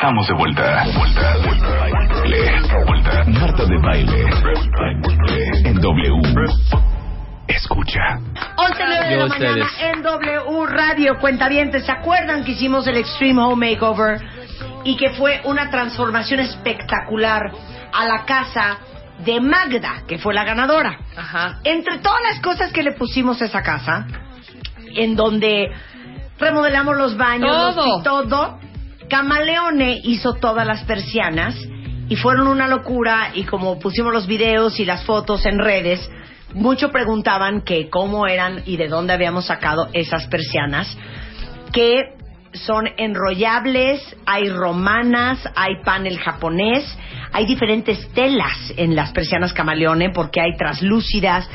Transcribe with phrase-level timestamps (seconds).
[0.00, 0.84] Estamos de vuelta.
[0.96, 3.24] Vuelta, vuelta, vuelta.
[3.26, 4.26] Marta de baile.
[5.64, 6.22] En W.
[7.48, 8.20] Escucha.
[8.58, 11.18] 11 de la mañana en W Radio.
[11.18, 14.20] Cuentavientes, ¿se acuerdan que hicimos el Extreme Home Makeover?
[14.84, 17.50] Y que fue una transformación espectacular
[17.92, 18.78] a la casa
[19.24, 20.96] de Magda, que fue la ganadora.
[21.16, 21.58] Ajá.
[21.64, 24.06] Entre todas las cosas que le pusimos a esa casa,
[24.94, 25.72] en donde
[26.38, 27.98] remodelamos los baños Todo.
[27.98, 28.67] y todo,
[29.08, 31.56] Camaleone hizo todas las persianas
[32.08, 36.10] y fueron una locura y como pusimos los videos y las fotos en redes,
[36.54, 40.96] mucho preguntaban que cómo eran y de dónde habíamos sacado esas persianas
[41.72, 42.14] que
[42.52, 46.84] son enrollables, hay romanas, hay panel japonés,
[47.32, 51.48] hay diferentes telas en las persianas camaleone porque hay traslúcidas,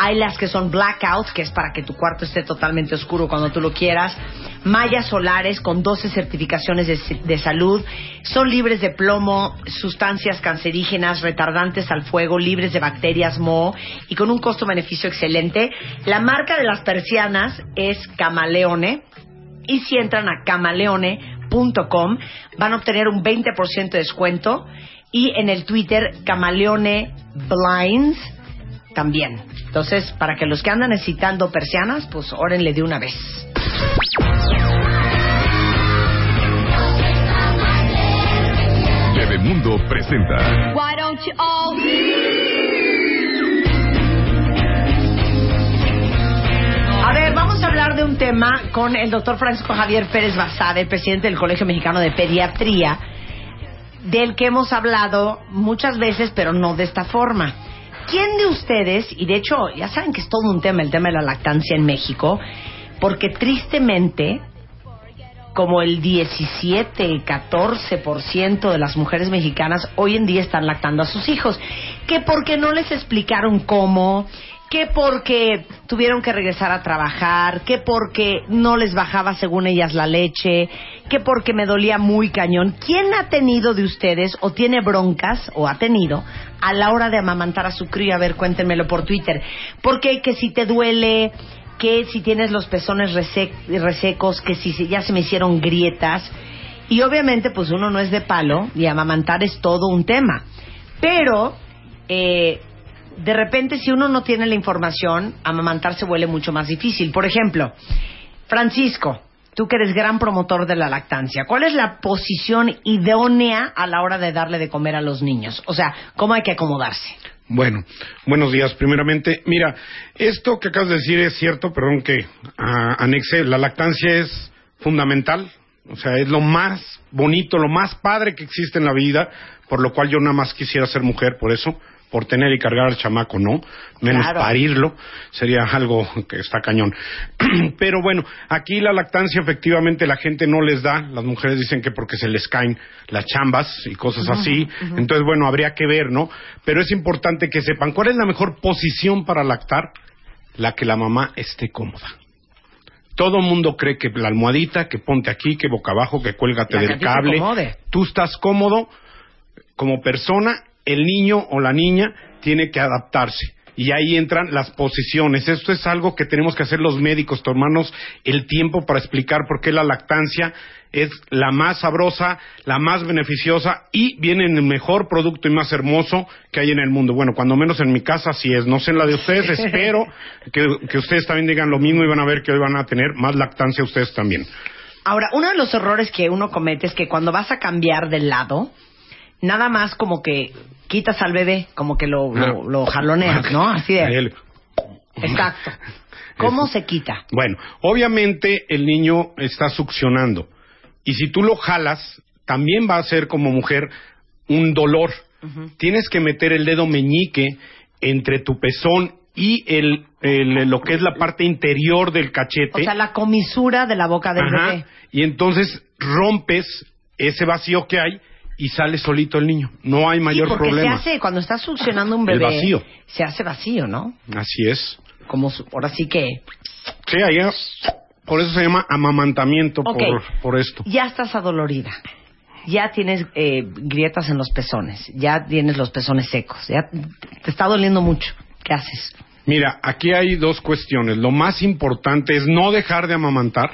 [0.00, 3.50] hay las que son blackouts, que es para que tu cuarto esté totalmente oscuro cuando
[3.50, 4.16] tú lo quieras,
[4.62, 7.84] mallas solares con 12 certificaciones de, salud,
[8.22, 13.74] son libres de plomo, sustancias cancerígenas, retardantes al fuego, libres de bacterias moho
[14.08, 15.72] y con un costo-beneficio excelente.
[16.06, 19.02] La marca de las persianas es Camaleone
[19.66, 22.18] y si entran a camaleone.com
[22.56, 24.64] van a obtener un 20% de descuento.
[25.10, 28.37] Y en el Twitter Camaleone Blinds
[28.94, 29.42] también.
[29.66, 33.14] Entonces, para que los que andan necesitando persianas, pues órenle de una vez.
[39.14, 40.74] Bebemundo presenta.
[40.74, 41.76] Why don't you all
[47.08, 50.84] A ver, vamos a hablar de un tema con el doctor Francisco Javier Pérez Basade,
[50.86, 52.98] presidente del Colegio Mexicano de Pediatría,
[54.04, 57.67] del que hemos hablado muchas veces, pero no de esta forma.
[58.10, 61.10] ¿Quién de ustedes, y de hecho ya saben que es todo un tema el tema
[61.10, 62.40] de la lactancia en México,
[63.00, 64.40] porque tristemente,
[65.54, 71.28] como el 17, 14% de las mujeres mexicanas hoy en día están lactando a sus
[71.28, 71.60] hijos,
[72.06, 74.26] que porque no les explicaron cómo,
[74.70, 80.06] que porque tuvieron que regresar a trabajar, que porque no les bajaba según ellas la
[80.06, 80.68] leche,
[81.08, 82.74] que porque me dolía muy cañón.
[82.84, 86.22] ¿Quién ha tenido de ustedes o tiene broncas o ha tenido
[86.60, 88.16] a la hora de amamantar a su cría?
[88.16, 89.40] A ver, cuéntenmelo por Twitter.
[89.80, 91.32] Porque que si te duele,
[91.78, 96.30] que si tienes los pezones resec- resecos, que si ya se me hicieron grietas.
[96.90, 100.42] Y obviamente, pues uno no es de palo y amamantar es todo un tema.
[101.00, 101.54] Pero,
[102.08, 102.60] eh,
[103.24, 107.10] de repente, si uno no tiene la información, amamantar se vuelve mucho más difícil.
[107.10, 107.72] Por ejemplo,
[108.46, 109.20] Francisco,
[109.54, 114.02] tú que eres gran promotor de la lactancia, ¿cuál es la posición idónea a la
[114.02, 115.62] hora de darle de comer a los niños?
[115.66, 117.08] O sea, ¿cómo hay que acomodarse?
[117.48, 117.82] Bueno,
[118.26, 118.74] buenos días.
[118.74, 119.74] Primeramente, mira,
[120.14, 122.26] esto que acabas de decir es cierto, perdón que
[122.56, 125.50] ah, anexe, la lactancia es fundamental,
[125.90, 129.28] o sea, es lo más bonito, lo más padre que existe en la vida,
[129.68, 131.80] por lo cual yo nada más quisiera ser mujer, por eso,
[132.10, 133.60] por tener y cargar al chamaco, no,
[134.00, 134.40] menos Claro.
[134.40, 134.96] parirlo,
[135.30, 136.94] sería algo que está cañón.
[137.78, 141.90] Pero bueno, aquí la lactancia efectivamente la gente no les da, las mujeres dicen que
[141.90, 146.30] porque se les caen las chambas y cosas así, entonces bueno, habría que ver, ¿no?
[146.64, 149.92] Pero es importante que sepan cuál es la mejor posición para lactar,
[150.56, 152.06] la que la mamá esté cómoda.
[153.14, 156.80] Todo mundo cree que la almohadita, que ponte aquí, que boca abajo, que cuélgate La
[156.82, 157.40] del cable.
[157.90, 158.88] Tú estás cómodo
[159.74, 163.54] como persona, el niño o la niña tiene que adaptarse.
[163.76, 165.46] Y ahí entran las posiciones.
[165.48, 167.92] Esto es algo que tenemos que hacer los médicos, tomarnos
[168.24, 170.52] el tiempo para explicar por qué la lactancia
[170.90, 175.70] es la más sabrosa, la más beneficiosa y viene en el mejor producto y más
[175.72, 177.12] hermoso que hay en el mundo.
[177.12, 178.66] Bueno, cuando menos en mi casa así es.
[178.66, 180.06] No sé en la de ustedes, espero
[180.50, 182.86] que, que ustedes también digan lo mismo y van a ver que hoy van a
[182.86, 184.46] tener más lactancia ustedes también.
[185.04, 188.20] Ahora, uno de los errores que uno comete es que cuando vas a cambiar de
[188.20, 188.72] lado,
[189.40, 190.52] nada más como que
[190.88, 193.68] quitas al bebé, como que lo, lo, lo jaloneas, ¿no?
[193.68, 194.32] Así de...
[195.16, 195.70] Exacto.
[196.36, 197.24] ¿Cómo se quita?
[197.32, 200.48] Bueno, obviamente el niño está succionando.
[201.04, 203.88] Y si tú lo jalas, también va a ser como mujer
[204.48, 205.10] un dolor.
[205.78, 207.46] Tienes que meter el dedo meñique
[208.00, 212.70] entre tu pezón y el, el- lo que es la parte interior del cachete.
[212.80, 214.66] O sea, la comisura de la boca del Ajá.
[214.68, 214.84] bebé.
[215.12, 216.66] Y entonces rompes
[217.18, 218.20] ese vacío que hay
[218.58, 219.70] y sale solito el niño.
[219.84, 220.98] No hay mayor sí, porque problema.
[220.98, 222.82] se hace, cuando estás succionando un El bebé, vacío.
[223.06, 224.14] se hace vacío, ¿no?
[224.36, 224.98] Así es.
[225.26, 226.42] Como su- ahora sí que
[227.06, 227.78] Sí, ahí es-
[228.26, 230.82] por eso se llama amamantamiento por, por esto.
[230.86, 231.90] ya estás adolorida.
[232.66, 237.64] Ya tienes eh, grietas en los pezones, ya tienes los pezones secos, ya te está
[237.66, 238.34] doliendo mucho.
[238.62, 239.14] ¿Qué haces?
[239.46, 241.16] Mira, aquí hay dos cuestiones.
[241.16, 243.70] Lo más importante es no dejar de amamantar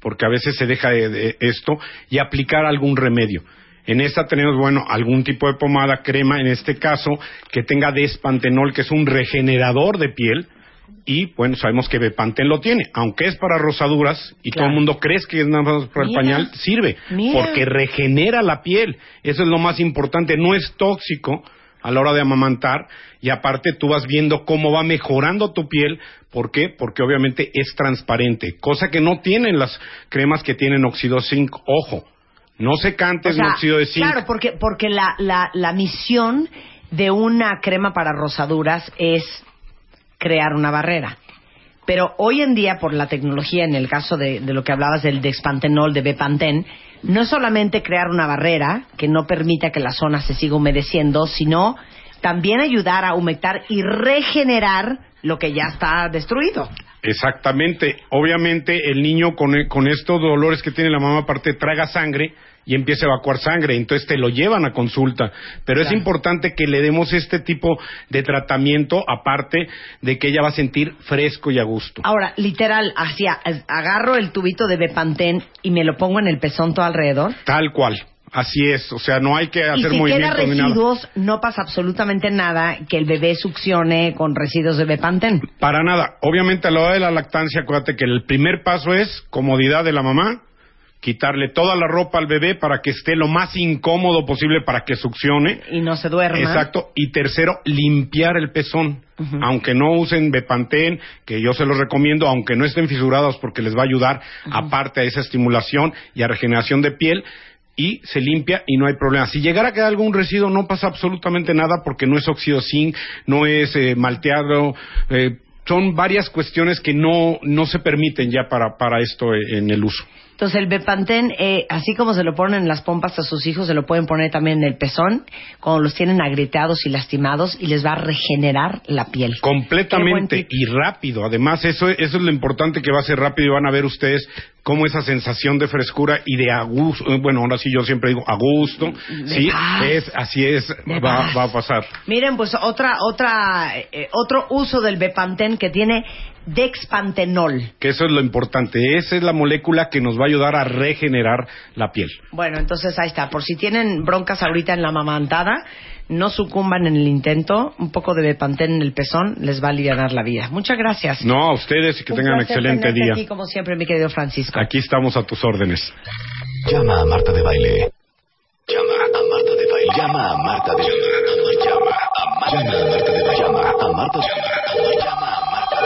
[0.00, 1.78] porque a veces se deja de, de esto,
[2.10, 3.42] y aplicar algún remedio.
[3.86, 7.10] En esta tenemos, bueno, algún tipo de pomada, crema, en este caso,
[7.50, 10.46] que tenga despantenol, que es un regenerador de piel,
[11.06, 14.66] y bueno, sabemos que Bepantén lo tiene, aunque es para rosaduras y Claro.
[14.66, 17.40] todo el mundo cree que es nada más para Mira, el pañal, sirve, mira.
[17.42, 18.96] porque regenera la piel.
[19.22, 21.42] Eso es lo más importante, no es tóxico
[21.82, 22.86] a la hora de amamantar
[23.22, 25.98] y aparte tú vas viendo cómo va mejorando tu piel,
[26.30, 26.68] ¿por qué?
[26.68, 29.80] Porque obviamente es transparente, cosa que no tienen las
[30.10, 32.04] cremas que tienen óxido zinc, ojo.
[32.60, 34.04] No se cantes O sea, de zinc.
[34.06, 36.48] Claro, porque, porque la, la, la misión
[36.90, 39.24] de una crema para rosaduras es
[40.18, 41.16] crear una barrera.
[41.86, 45.02] Pero hoy en día, por la tecnología, en el caso de, de lo que hablabas
[45.02, 46.66] del Dexpantenol, de Bepantén,
[47.02, 51.26] no es solamente crear una barrera que no permita que la zona se siga humedeciendo,
[51.26, 51.76] sino
[52.20, 56.68] también ayudar a humectar y regenerar lo que ya está destruido.
[57.02, 57.96] Exactamente.
[58.10, 62.34] Obviamente el niño con, con estos dolores que tiene la mamá aparte traga sangre
[62.70, 65.32] y empieza a evacuar sangre, entonces te lo llevan a consulta.
[65.64, 67.76] Pero es importante que le demos este tipo
[68.10, 69.66] de tratamiento aparte
[70.00, 72.00] de que ella va a sentir fresco y a gusto.
[72.04, 76.72] Ahora, literal, hacia, agarro el tubito de Bepantén y me lo pongo en el pezón
[76.72, 77.34] todo alrededor.
[77.44, 78.00] Tal cual.
[78.30, 78.92] Así es.
[78.92, 82.98] O sea, no hay que Y hacer si queda residuos, no pasa absolutamente nada que
[82.98, 85.40] el bebé succione con residuos de Bepantén.
[85.58, 86.18] Para nada.
[86.22, 89.92] Obviamente a la hora de la lactancia, acuérdate que el primer paso es comodidad de
[89.92, 90.42] la mamá,
[91.00, 94.96] quitarle toda la ropa al bebé para que esté lo más incómodo posible para que
[94.96, 95.60] succione.
[95.70, 96.38] Y no se duerma.
[96.38, 96.90] Exacto.
[96.94, 99.02] Y tercero, limpiar el pezón.
[99.42, 103.76] Aunque no usen Bepantén, que yo se los recomiendo, aunque no estén fisurados porque les
[103.76, 107.22] va a ayudar aparte a esa estimulación y a regeneración de piel.
[107.76, 109.26] Y se limpia y no hay problema.
[109.26, 112.96] Si llegara a quedar algún residuo, no pasa absolutamente nada porque no es óxido zinc,
[113.26, 114.74] no es eh, malteado.
[115.10, 115.36] eh,
[115.66, 119.84] son varias cuestiones que no, no se permiten ya para, para esto eh, en el
[119.84, 120.04] uso.
[120.40, 123.66] Entonces el Bepantén, eh, así como se lo ponen en las pompas a sus hijos,
[123.66, 125.26] se lo pueden poner también en el pezón,
[125.60, 129.38] cuando los tienen agrietados y lastimados, y les va a regenerar la piel.
[129.42, 131.26] Completamente y rápido.
[131.26, 133.84] Además, eso, eso es lo importante que va a ser rápido y van a ver
[133.84, 134.26] ustedes
[134.62, 138.10] cómo esa sensación de frescura y de a gusto, eh, bueno, ahora sí yo siempre
[138.10, 138.92] digo a gusto,
[139.26, 139.84] sí, paz.
[139.84, 140.70] es, así es,
[141.04, 141.84] va, va a pasar.
[142.06, 146.04] Miren, pues otra, otra, eh, otro uso del Bepantén que tiene
[146.46, 147.72] Dexpantenol.
[147.78, 148.96] Que eso es lo importante.
[148.96, 152.08] Esa es la molécula que nos va a ayudar a regenerar la piel.
[152.32, 153.28] Bueno, entonces ahí está.
[153.30, 155.64] Por si tienen broncas ahorita en la mamantada,
[156.08, 157.74] no sucumban en el intento.
[157.78, 160.48] Un poco de Bepantén en el pezón les va a aliviar la vida.
[160.50, 161.24] Muchas gracias.
[161.24, 163.12] No, a ustedes y que Un tengan un excelente día.
[163.12, 164.58] Aquí, como siempre, mi querido Francisco.
[164.58, 165.92] Aquí estamos a tus órdenes.
[166.70, 167.92] Llama a Marta de Baile.
[168.66, 169.92] Llama a Marta de Baile.
[169.96, 171.64] Llama a Marta de Baile.
[171.64, 172.90] Llama a Marta de Baile.
[172.90, 173.38] Llama a Marta de Baile.
[173.38, 175.29] Llama a Marta de Baile.